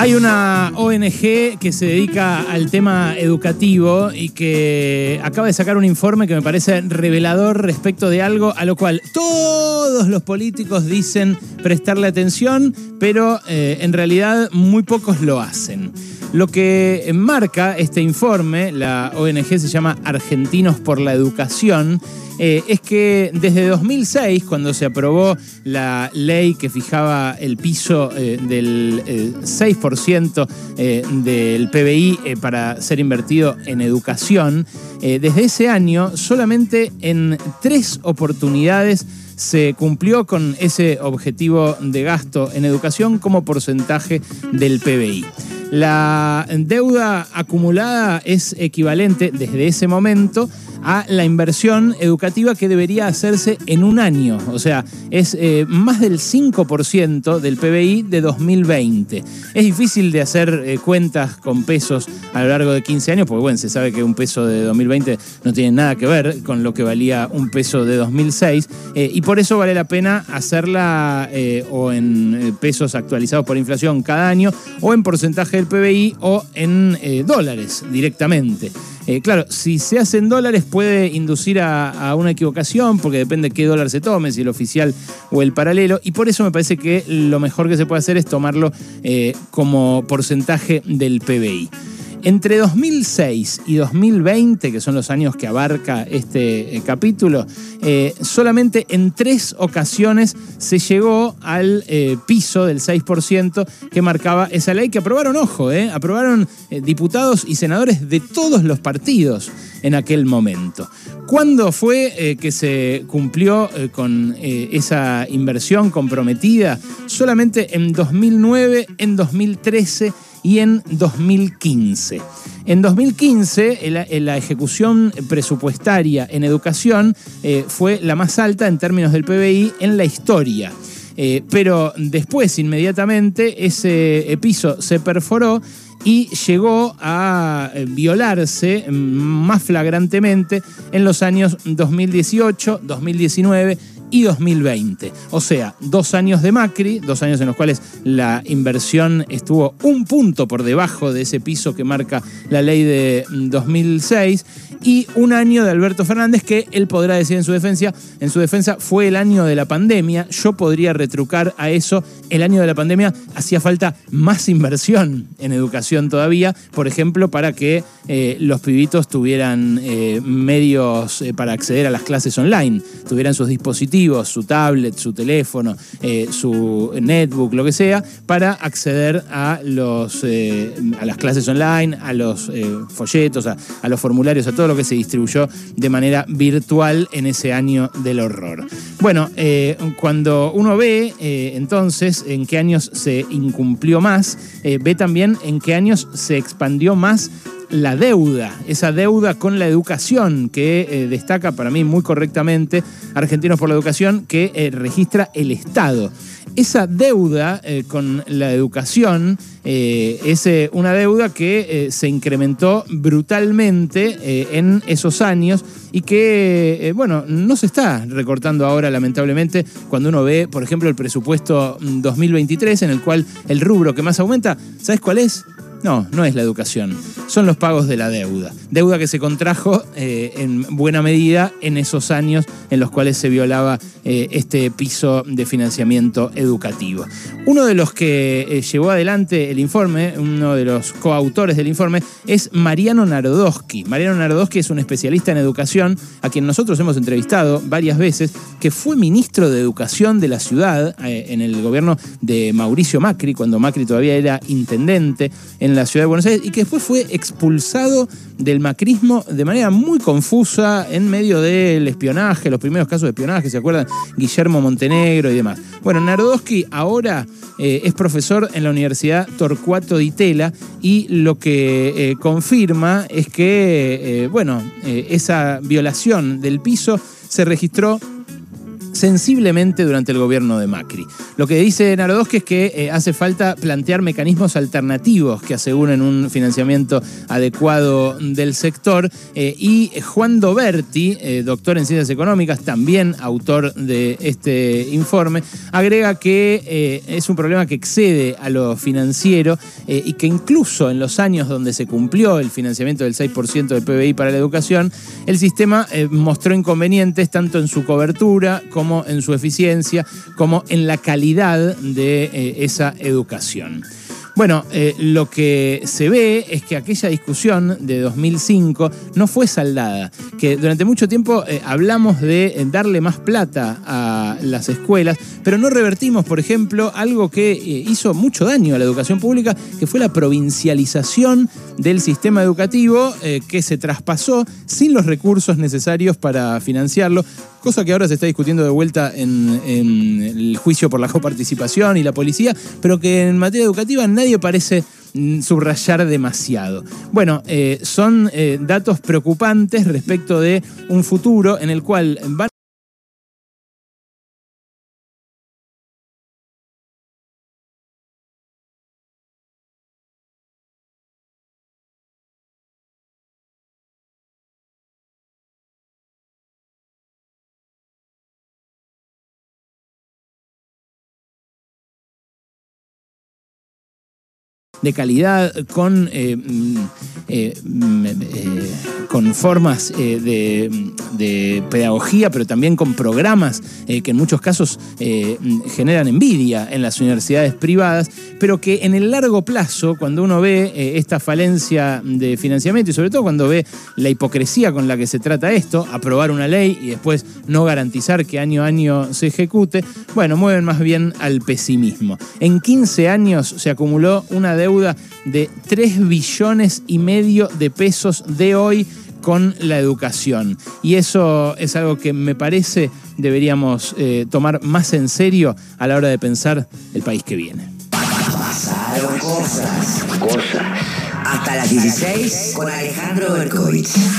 Hay 0.00 0.14
una 0.14 0.72
ONG 0.76 1.58
que 1.60 1.72
se 1.72 1.84
dedica 1.84 2.50
al 2.50 2.70
tema 2.70 3.14
educativo 3.18 4.10
y 4.14 4.30
que 4.30 5.20
acaba 5.22 5.46
de 5.46 5.52
sacar 5.52 5.76
un 5.76 5.84
informe 5.84 6.26
que 6.26 6.34
me 6.34 6.40
parece 6.40 6.80
revelador 6.80 7.60
respecto 7.60 8.08
de 8.08 8.22
algo 8.22 8.54
a 8.56 8.64
lo 8.64 8.76
cual 8.76 9.02
todos 9.12 10.08
los 10.08 10.22
políticos 10.22 10.86
dicen 10.86 11.36
prestarle 11.62 12.06
atención, 12.06 12.74
pero 12.98 13.40
eh, 13.46 13.76
en 13.82 13.92
realidad 13.92 14.48
muy 14.52 14.84
pocos 14.84 15.20
lo 15.20 15.38
hacen. 15.38 15.92
Lo 16.32 16.46
que 16.46 17.10
marca 17.12 17.76
este 17.76 18.00
informe, 18.00 18.70
la 18.70 19.12
ONG 19.16 19.46
se 19.46 19.68
llama 19.68 19.98
Argentinos 20.04 20.78
por 20.78 21.00
la 21.00 21.12
Educación, 21.12 22.00
eh, 22.42 22.62
es 22.68 22.80
que 22.80 23.30
desde 23.34 23.68
2006, 23.68 24.44
cuando 24.44 24.72
se 24.72 24.86
aprobó 24.86 25.36
la 25.64 26.10
ley 26.14 26.54
que 26.54 26.70
fijaba 26.70 27.36
el 27.38 27.58
piso 27.58 28.10
eh, 28.16 28.38
del 28.40 29.02
6% 29.42 30.48
eh, 30.78 31.02
del 31.22 31.68
PBI 31.68 32.36
para 32.40 32.80
ser 32.80 32.98
invertido 32.98 33.58
en 33.66 33.82
educación, 33.82 34.66
desde 35.00 35.44
ese 35.44 35.68
año 35.68 36.16
solamente 36.16 36.92
en 37.00 37.38
tres 37.62 38.00
oportunidades 38.02 39.06
se 39.36 39.74
cumplió 39.78 40.26
con 40.26 40.56
ese 40.60 40.98
objetivo 41.00 41.76
de 41.80 42.02
gasto 42.02 42.50
en 42.52 42.66
educación 42.66 43.18
como 43.18 43.44
porcentaje 43.44 44.20
del 44.52 44.78
PBI. 44.80 45.24
La 45.70 46.46
deuda 46.50 47.28
acumulada 47.32 48.20
es 48.24 48.56
equivalente 48.58 49.30
desde 49.32 49.68
ese 49.68 49.86
momento 49.86 50.48
a 50.82 51.04
la 51.08 51.24
inversión 51.24 51.94
educativa 52.00 52.54
que 52.54 52.68
debería 52.68 53.06
hacerse 53.06 53.58
en 53.66 53.84
un 53.84 53.98
año. 53.98 54.38
O 54.52 54.58
sea, 54.58 54.84
es 55.10 55.36
eh, 55.38 55.66
más 55.68 56.00
del 56.00 56.18
5% 56.18 57.40
del 57.40 57.56
PBI 57.56 58.02
de 58.02 58.20
2020. 58.20 59.24
Es 59.54 59.64
difícil 59.64 60.12
de 60.12 60.22
hacer 60.22 60.62
eh, 60.64 60.78
cuentas 60.78 61.36
con 61.36 61.64
pesos 61.64 62.08
a 62.32 62.42
lo 62.42 62.48
largo 62.48 62.72
de 62.72 62.82
15 62.82 63.12
años, 63.12 63.26
porque 63.26 63.42
bueno, 63.42 63.58
se 63.58 63.68
sabe 63.68 63.92
que 63.92 64.02
un 64.02 64.14
peso 64.14 64.46
de 64.46 64.62
2020 64.62 65.18
no 65.44 65.52
tiene 65.52 65.72
nada 65.72 65.96
que 65.96 66.06
ver 66.06 66.42
con 66.42 66.62
lo 66.62 66.74
que 66.74 66.82
valía 66.82 67.28
un 67.30 67.50
peso 67.50 67.84
de 67.84 67.96
2006, 67.96 68.68
eh, 68.94 69.10
y 69.12 69.20
por 69.20 69.38
eso 69.38 69.58
vale 69.58 69.74
la 69.74 69.84
pena 69.84 70.24
hacerla 70.32 71.28
o 71.70 71.92
en 71.92 72.56
pesos 72.60 72.94
actualizados 72.94 73.46
por 73.46 73.56
inflación 73.56 74.02
cada 74.02 74.28
año, 74.28 74.50
o 74.80 74.94
en 74.94 75.02
porcentaje 75.02 75.59
del 75.60 75.66
PBI, 75.66 76.16
o 76.20 76.44
en 76.54 76.96
dólares 77.26 77.84
directamente. 77.90 78.70
Eh, 79.06 79.22
claro, 79.22 79.46
si 79.48 79.78
se 79.80 79.98
hace 79.98 80.18
en 80.18 80.28
dólares 80.28 80.62
puede 80.62 81.08
inducir 81.08 81.60
a, 81.60 82.14
una 82.14 82.30
equivocación, 82.30 82.98
porque 82.98 83.18
depende 83.18 83.50
qué 83.50 83.64
dólar 83.64 83.90
se 83.90 84.00
tome, 84.00 84.30
si 84.30 84.42
el 84.42 84.48
oficial 84.48 84.94
o 85.30 85.42
el 85.42 85.52
paralelo, 85.52 86.00
y 86.04 86.12
por 86.12 86.28
eso 86.28 86.44
me 86.44 86.52
parece 86.52 86.76
que 86.76 87.02
lo 87.08 87.40
mejor 87.40 87.68
que 87.68 87.76
se 87.76 87.86
puede 87.86 87.98
hacer 87.98 88.16
es 88.16 88.26
tomarlo 88.26 88.72
eh, 89.02 89.34
como 89.50 90.04
porcentaje 90.06 90.82
del 90.84 91.20
PBI. 91.20 91.70
Entre 92.22 92.58
2006 92.58 93.62
y 93.66 93.76
2020, 93.76 94.72
que 94.72 94.80
son 94.80 94.94
los 94.94 95.10
años 95.10 95.36
que 95.36 95.46
abarca 95.46 96.02
este 96.02 96.76
eh, 96.76 96.82
capítulo, 96.84 97.46
eh, 97.82 98.14
solamente 98.20 98.86
en 98.90 99.12
tres 99.12 99.54
ocasiones 99.58 100.36
se 100.58 100.78
llegó 100.78 101.34
al 101.40 101.82
eh, 101.86 102.18
piso 102.26 102.66
del 102.66 102.80
6% 102.80 103.66
que 103.90 104.02
marcaba 104.02 104.48
esa 104.50 104.74
ley 104.74 104.90
que 104.90 104.98
aprobaron, 104.98 105.36
ojo, 105.36 105.70
aprobaron 105.92 106.46
diputados 106.82 107.44
y 107.46 107.54
senadores 107.54 108.08
de 108.08 108.20
todos 108.20 108.64
los 108.64 108.80
partidos 108.80 109.50
en 109.82 109.94
aquel 109.94 110.26
momento. 110.26 110.88
¿Cuándo 111.26 111.72
fue 111.72 112.36
que 112.40 112.52
se 112.52 113.04
cumplió 113.06 113.70
con 113.92 114.36
esa 114.40 115.26
inversión 115.28 115.90
comprometida? 115.90 116.78
Solamente 117.06 117.76
en 117.76 117.92
2009, 117.92 118.86
en 118.98 119.16
2013 119.16 120.12
y 120.42 120.58
en 120.58 120.82
2015. 120.90 122.20
En 122.66 122.82
2015, 122.82 123.90
la, 124.20 124.36
ejecución 124.36 125.12
presupuestaria 125.28 126.26
en 126.30 126.44
educación 126.44 127.16
eh, 127.42 127.64
fue 127.66 128.00
la 128.02 128.16
más 128.16 128.38
alta 128.38 128.66
en 128.66 128.78
términos 128.78 129.12
del 129.12 129.24
PBI 129.24 129.72
en 129.80 129.96
la 129.96 130.04
historia. 130.04 130.72
Eh, 131.16 131.42
pero 131.50 131.92
después, 131.96 132.58
inmediatamente, 132.58 133.66
ese 133.66 134.38
piso 134.40 134.80
se 134.80 135.00
perforó 135.00 135.60
y 136.04 136.28
llegó 136.46 136.96
a 136.98 137.70
eh, 137.74 137.84
violarse 137.88 138.86
más 138.90 139.62
flagrantemente 139.62 140.62
en 140.92 141.04
los 141.04 141.22
años 141.22 141.58
2018, 141.64 142.80
2019 142.82 143.78
y 144.10 144.22
2020. 144.22 145.12
O 145.30 145.40
sea, 145.40 145.74
dos 145.80 146.14
años 146.14 146.42
de 146.42 146.52
Macri, 146.52 146.98
dos 147.00 147.22
años 147.22 147.40
en 147.40 147.46
los 147.46 147.56
cuales 147.56 147.80
la 148.04 148.42
inversión 148.44 149.24
estuvo 149.28 149.74
un 149.82 150.04
punto 150.04 150.48
por 150.48 150.62
debajo 150.62 151.12
de 151.12 151.22
ese 151.22 151.40
piso 151.40 151.74
que 151.74 151.84
marca 151.84 152.22
la 152.48 152.62
ley 152.62 152.82
de 152.82 153.24
2006 153.30 154.44
y 154.82 155.06
un 155.14 155.32
año 155.32 155.64
de 155.64 155.70
Alberto 155.70 156.04
Fernández 156.04 156.42
que 156.42 156.66
él 156.72 156.86
podrá 156.86 157.16
decir 157.16 157.36
en 157.36 157.44
su 157.44 157.52
defensa, 157.52 157.92
en 158.18 158.30
su 158.30 158.40
defensa 158.40 158.76
fue 158.78 159.08
el 159.08 159.16
año 159.16 159.44
de 159.44 159.54
la 159.54 159.66
pandemia. 159.66 160.26
Yo 160.30 160.54
podría 160.54 160.92
retrucar 160.92 161.54
a 161.58 161.70
eso, 161.70 162.02
el 162.30 162.42
año 162.42 162.60
de 162.60 162.66
la 162.66 162.74
pandemia 162.74 163.12
hacía 163.34 163.60
falta 163.60 163.94
más 164.10 164.48
inversión 164.48 165.28
en 165.38 165.52
educación 165.52 166.08
todavía, 166.08 166.54
por 166.72 166.88
ejemplo, 166.88 167.30
para 167.30 167.52
que 167.52 167.84
eh, 168.08 168.36
los 168.40 168.60
pibitos 168.60 169.08
tuvieran 169.08 169.78
eh, 169.82 170.20
medios 170.24 171.22
eh, 171.22 171.34
para 171.34 171.52
acceder 171.52 171.86
a 171.86 171.90
las 171.90 172.02
clases 172.02 172.36
online, 172.38 172.80
tuvieran 173.08 173.34
sus 173.34 173.48
dispositivos 173.48 173.99
su 174.24 174.44
tablet, 174.44 174.96
su 174.96 175.12
teléfono, 175.12 175.76
eh, 176.00 176.28
su 176.30 176.92
netbook, 177.00 177.52
lo 177.54 177.64
que 177.64 177.72
sea, 177.72 178.02
para 178.26 178.52
acceder 178.52 179.24
a, 179.30 179.60
los, 179.64 180.24
eh, 180.24 180.74
a 180.98 181.04
las 181.04 181.16
clases 181.16 181.46
online, 181.48 181.98
a 182.00 182.12
los 182.12 182.48
eh, 182.48 182.66
folletos, 182.88 183.46
a, 183.46 183.56
a, 183.82 183.88
los 183.88 184.00
formularios, 184.00 184.46
a 184.46 184.52
todo 184.52 184.68
lo 184.68 184.76
que 184.76 184.84
se 184.84 184.94
distribuyó 184.94 185.48
de 185.76 185.90
manera 185.90 186.24
virtual 186.28 187.08
en 187.12 187.26
ese 187.26 187.52
año 187.52 187.90
del 188.02 188.20
horror. 188.20 188.66
Bueno, 189.00 189.28
cuando 189.96 190.52
uno 190.52 190.76
ve 190.76 191.14
entonces 191.56 192.24
en 192.26 192.46
qué 192.46 192.58
años 192.58 192.90
se 192.92 193.24
incumplió 193.30 194.00
más, 194.00 194.38
ve 194.62 194.94
también 194.94 195.36
en 195.44 195.60
qué 195.60 195.74
años 195.74 196.08
se 196.14 196.36
expandió 196.36 196.94
más 196.96 197.30
la 197.70 197.96
deuda, 197.96 198.54
esa 198.66 198.92
deuda 198.92 199.34
con 199.34 199.58
la 199.58 199.66
educación 199.66 200.48
que 200.48 200.86
eh, 200.90 201.06
destaca 201.08 201.52
para 201.52 201.70
mí 201.70 201.84
muy 201.84 202.02
correctamente 202.02 202.82
Argentinos 203.14 203.58
por 203.58 203.68
la 203.68 203.74
Educación 203.74 204.24
que 204.26 204.52
eh, 204.54 204.70
registra 204.72 205.30
el 205.34 205.50
Estado. 205.50 206.10
Esa 206.56 206.86
deuda 206.86 207.60
eh, 207.62 207.84
con 207.86 208.24
la 208.26 208.52
educación 208.52 209.38
es 209.62 210.48
una 210.72 210.94
deuda 210.94 211.28
que 211.28 211.88
se 211.90 212.08
incrementó 212.08 212.84
brutalmente 212.88 214.56
en 214.58 214.82
esos 214.86 215.20
años 215.20 215.62
y 215.92 216.00
que, 216.00 216.92
bueno, 216.96 217.24
no 217.28 217.56
se 217.56 217.66
está 217.66 218.06
recortando 218.06 218.66
ahora 218.66 218.90
lamentablemente 218.90 219.66
cuando 219.90 220.08
uno 220.08 220.24
ve, 220.24 220.48
por 220.50 220.62
ejemplo, 220.62 220.88
el 220.88 220.94
presupuesto 220.94 221.76
2023 221.78 222.82
en 222.82 222.90
el 222.90 223.02
cual 223.02 223.26
el 223.48 223.60
rubro 223.60 223.94
que 223.94 224.00
más 224.00 224.18
aumenta, 224.18 224.56
¿sabes 224.80 225.00
cuál 225.00 225.18
es? 225.18 225.44
No, 225.82 226.06
no 226.12 226.26
es 226.26 226.34
la 226.34 226.42
educación, 226.42 226.94
son 227.26 227.46
los 227.46 227.56
pagos 227.56 227.88
de 227.88 227.96
la 227.96 228.10
deuda. 228.10 228.52
Deuda 228.70 228.98
que 228.98 229.06
se 229.06 229.18
contrajo 229.18 229.82
eh, 229.96 230.32
en 230.36 230.76
buena 230.76 231.00
medida 231.00 231.52
en 231.62 231.78
esos 231.78 232.10
años 232.10 232.44
en 232.70 232.80
los 232.80 232.90
cuales 232.90 233.16
se 233.16 233.30
violaba 233.30 233.78
eh, 234.04 234.28
este 234.30 234.70
piso 234.70 235.22
de 235.26 235.46
financiamiento 235.46 236.30
educativo. 236.34 237.06
Uno 237.46 237.64
de 237.64 237.74
los 237.74 237.94
que 237.94 238.46
eh, 238.48 238.62
llevó 238.62 238.90
adelante 238.90 239.50
el 239.50 239.58
informe, 239.58 240.14
uno 240.18 240.54
de 240.54 240.66
los 240.66 240.92
coautores 240.92 241.56
del 241.56 241.66
informe, 241.66 242.02
es 242.26 242.50
Mariano 242.52 243.06
Narodowski. 243.06 243.84
Mariano 243.84 244.16
Narodowski 244.16 244.58
es 244.58 244.68
un 244.68 244.78
especialista 244.80 245.32
en 245.32 245.38
educación 245.38 245.98
a 246.20 246.28
quien 246.28 246.46
nosotros 246.46 246.78
hemos 246.78 246.98
entrevistado 246.98 247.62
varias 247.64 247.96
veces, 247.96 248.32
que 248.60 248.70
fue 248.70 248.96
ministro 248.96 249.48
de 249.48 249.60
Educación 249.60 250.20
de 250.20 250.28
la 250.28 250.40
ciudad 250.40 250.94
en 250.98 251.40
el 251.40 251.62
gobierno 251.62 251.96
de 252.20 252.52
Mauricio 252.52 253.00
Macri, 253.00 253.34
cuando 253.34 253.58
Macri 253.58 253.86
todavía 253.86 254.16
era 254.16 254.40
intendente 254.48 255.30
en 255.58 255.69
la 255.74 255.86
ciudad 255.86 256.04
de 256.04 256.08
Buenos 256.08 256.26
Aires 256.26 256.42
y 256.44 256.50
que 256.50 256.60
después 256.60 256.82
fue 256.82 257.06
expulsado 257.10 258.08
del 258.38 258.60
macrismo 258.60 259.24
de 259.30 259.44
manera 259.44 259.70
muy 259.70 259.98
confusa 259.98 260.86
en 260.90 261.08
medio 261.08 261.40
del 261.40 261.88
espionaje, 261.88 262.50
los 262.50 262.60
primeros 262.60 262.88
casos 262.88 263.02
de 263.02 263.08
espionaje, 263.08 263.50
¿se 263.50 263.58
acuerdan? 263.58 263.86
Guillermo 264.16 264.60
Montenegro 264.60 265.30
y 265.30 265.34
demás. 265.34 265.58
Bueno, 265.82 266.00
Narodowski 266.00 266.66
ahora 266.70 267.26
eh, 267.58 267.82
es 267.84 267.94
profesor 267.94 268.48
en 268.54 268.64
la 268.64 268.70
Universidad 268.70 269.28
Torcuato 269.36 269.98
Di 269.98 270.10
Tella 270.10 270.52
y 270.80 271.06
lo 271.08 271.38
que 271.38 272.10
eh, 272.10 272.16
confirma 272.18 273.06
es 273.10 273.28
que, 273.28 274.24
eh, 274.24 274.28
bueno, 274.28 274.62
esa 274.84 275.60
violación 275.62 276.40
del 276.40 276.60
piso 276.60 276.98
se 277.28 277.44
registró 277.44 278.00
sensiblemente 278.92 279.84
durante 279.84 280.12
el 280.12 280.18
gobierno 280.18 280.58
de 280.58 280.66
Macri. 280.66 281.06
Lo 281.40 281.46
que 281.46 281.58
dice 281.58 281.96
Narodowski 281.96 282.36
es 282.36 282.44
que 282.44 282.72
eh, 282.76 282.90
hace 282.90 283.14
falta 283.14 283.56
plantear 283.56 284.02
mecanismos 284.02 284.56
alternativos 284.56 285.42
que 285.42 285.54
aseguren 285.54 286.02
un 286.02 286.28
financiamiento 286.28 287.02
adecuado 287.28 288.18
del 288.18 288.54
sector. 288.54 289.08
Eh, 289.34 289.54
y 289.56 289.90
Juan 290.02 290.38
Doberti, 290.38 291.16
eh, 291.18 291.42
doctor 291.42 291.78
en 291.78 291.86
ciencias 291.86 292.10
económicas, 292.10 292.60
también 292.60 293.16
autor 293.20 293.72
de 293.72 294.18
este 294.20 294.86
informe, 294.92 295.42
agrega 295.72 296.16
que 296.16 297.00
es 297.06 297.30
un 297.30 297.36
problema 297.36 297.64
que 297.64 297.74
excede 297.74 298.36
a 298.38 298.50
lo 298.50 298.76
financiero 298.76 299.58
y 299.88 300.12
que 300.14 300.26
incluso 300.26 300.90
en 300.90 300.98
los 300.98 301.18
años 301.18 301.48
donde 301.48 301.72
se 301.72 301.86
cumplió 301.86 302.38
el 302.38 302.50
financiamiento 302.50 303.04
del 303.04 303.14
6% 303.14 303.68
del 303.68 303.82
PBI 303.82 304.12
para 304.12 304.30
la 304.30 304.36
educación, 304.36 304.92
el 305.24 305.38
sistema 305.38 305.86
mostró 306.10 306.54
inconvenientes 306.54 307.30
tanto 307.30 307.58
en 307.58 307.68
su 307.68 307.86
cobertura 307.86 308.62
como 308.70 309.04
en 309.06 309.22
su 309.22 309.32
eficiencia, 309.32 310.06
como 310.36 310.64
en 310.68 310.86
la 310.86 310.98
calidad 310.98 311.29
de 311.34 312.24
eh, 312.24 312.54
esa 312.64 312.94
educación. 312.98 313.82
Bueno, 314.36 314.64
eh, 314.72 314.94
lo 314.98 315.28
que 315.28 315.82
se 315.84 316.08
ve 316.08 316.46
es 316.48 316.62
que 316.62 316.76
aquella 316.76 317.08
discusión 317.08 317.76
de 317.80 318.00
2005 318.00 318.90
no 319.14 319.26
fue 319.26 319.46
saldada, 319.46 320.10
que 320.38 320.56
durante 320.56 320.84
mucho 320.84 321.08
tiempo 321.08 321.44
eh, 321.46 321.60
hablamos 321.64 322.20
de 322.20 322.66
darle 322.70 323.00
más 323.00 323.18
plata 323.18 323.78
a 323.84 324.38
las 324.40 324.68
escuelas, 324.68 325.18
pero 325.44 325.58
no 325.58 325.68
revertimos, 325.68 326.24
por 326.24 326.40
ejemplo, 326.40 326.92
algo 326.94 327.28
que 327.28 327.52
hizo 327.52 328.14
mucho 328.14 328.46
daño 328.46 328.74
a 328.74 328.78
la 328.78 328.84
educación 328.84 329.20
pública, 329.20 329.54
que 329.78 329.86
fue 329.86 330.00
la 330.00 330.12
provincialización 330.12 331.50
del 331.80 332.00
sistema 332.00 332.42
educativo 332.42 333.12
que 333.48 333.62
se 333.62 333.78
traspasó 333.78 334.44
sin 334.66 334.94
los 334.94 335.06
recursos 335.06 335.56
necesarios 335.56 336.16
para 336.16 336.60
financiarlo, 336.60 337.24
cosa 337.62 337.84
que 337.84 337.92
ahora 337.92 338.08
se 338.08 338.14
está 338.14 338.26
discutiendo 338.26 338.62
de 338.62 338.70
vuelta 338.70 339.12
en, 339.14 339.60
en 339.66 340.22
el 340.22 340.56
juicio 340.56 340.90
por 340.90 341.00
la 341.00 341.08
coparticipación 341.08 341.96
y 341.96 342.02
la 342.02 342.12
policía, 342.12 342.54
pero 342.80 343.00
que 343.00 343.28
en 343.28 343.38
materia 343.38 343.64
educativa 343.64 344.06
nadie 344.06 344.38
parece 344.38 344.84
mm, 345.14 345.40
subrayar 345.40 346.06
demasiado. 346.06 346.84
Bueno, 347.12 347.42
eh, 347.46 347.78
son 347.82 348.30
eh, 348.32 348.58
datos 348.60 349.00
preocupantes 349.00 349.86
respecto 349.86 350.40
de 350.40 350.62
un 350.88 351.04
futuro 351.04 351.58
en 351.60 351.70
el 351.70 351.82
cual 351.82 352.18
van 352.24 352.49
de 374.82 374.92
calidad, 374.92 375.52
con, 375.72 376.08
eh, 376.12 376.36
mm, 376.36 376.76
eh, 377.28 377.54
mm, 377.62 378.06
eh, 378.06 378.70
con 379.08 379.34
formas 379.34 379.92
de, 379.96 380.70
de, 381.18 381.62
pedagogía, 381.68 382.30
pero 382.30 382.46
también 382.46 382.76
con 382.76 382.94
programas 382.94 383.60
que 383.86 384.10
en 384.12 384.16
muchos 384.16 384.40
casos 384.40 384.78
mm, 385.00 385.62
generan 385.68 386.06
envidia 386.06 386.68
en 386.70 386.80
las 386.80 387.00
universidades 387.00 387.54
privadas, 387.54 388.08
pero 388.38 388.60
que 388.60 388.84
en 388.84 388.94
el 388.94 389.10
largo 389.10 389.42
plazo, 389.42 389.96
cuando 389.98 390.22
uno 390.22 390.40
ve 390.40 390.92
esta 390.96 391.18
falencia 391.18 392.00
de 392.04 392.36
financiamiento 392.36 392.92
y 392.92 392.94
sobre 392.94 393.10
todo 393.10 393.22
cuando 393.22 393.48
ve 393.48 393.66
la 393.96 394.10
hipocresía 394.10 394.70
con 394.70 394.86
la 394.86 394.96
que 394.96 395.08
se 395.08 395.18
trata 395.18 395.50
esto, 395.52 395.86
aprobar 395.92 396.30
una 396.30 396.46
ley 396.46 396.78
y 396.80 396.90
después 396.90 397.26
no 397.48 397.64
garantizar 397.64 398.24
que 398.24 398.38
año 398.38 398.62
a 398.62 398.66
año 398.66 399.12
se 399.12 399.26
ejecute, 399.26 399.84
bueno, 400.14 400.36
mueven 400.36 400.64
más 400.64 400.78
bien 400.78 401.12
al 401.18 401.40
pesimismo. 401.40 402.16
En 402.38 402.60
15 402.60 403.08
años 403.08 403.48
se 403.48 403.70
acumuló 403.70 404.24
una 404.30 404.56
deuda 404.70 404.96
de 405.24 405.50
3 405.68 406.08
billones 406.08 406.82
y 406.86 406.98
medio 406.98 407.48
de 407.48 407.70
pesos 407.70 408.24
de 408.26 408.54
hoy 408.54 408.86
con 409.20 409.54
la 409.58 409.78
educación. 409.78 410.56
Y 410.82 410.94
eso 410.94 411.56
es 411.56 411.76
algo 411.76 411.98
que 411.98 412.12
me 412.12 412.34
parece 412.34 412.90
deberíamos 413.18 413.94
eh, 413.98 414.26
tomar 414.30 414.62
más 414.62 414.92
en 414.94 415.08
serio 415.08 415.54
a 415.78 415.86
la 415.86 415.96
hora 415.96 416.08
de 416.08 416.18
pensar 416.18 416.68
el 416.94 417.02
país 417.02 417.22
que 417.22 417.36
viene. 417.36 417.68
Pasaron 417.90 419.18
cosas, 419.18 420.04
cosas. 420.18 420.62
Hasta 421.24 421.56
las 421.56 421.70
16 421.70 422.52
con 422.54 422.70
Alejandro 422.70 423.32
Berkovich. 423.34 423.90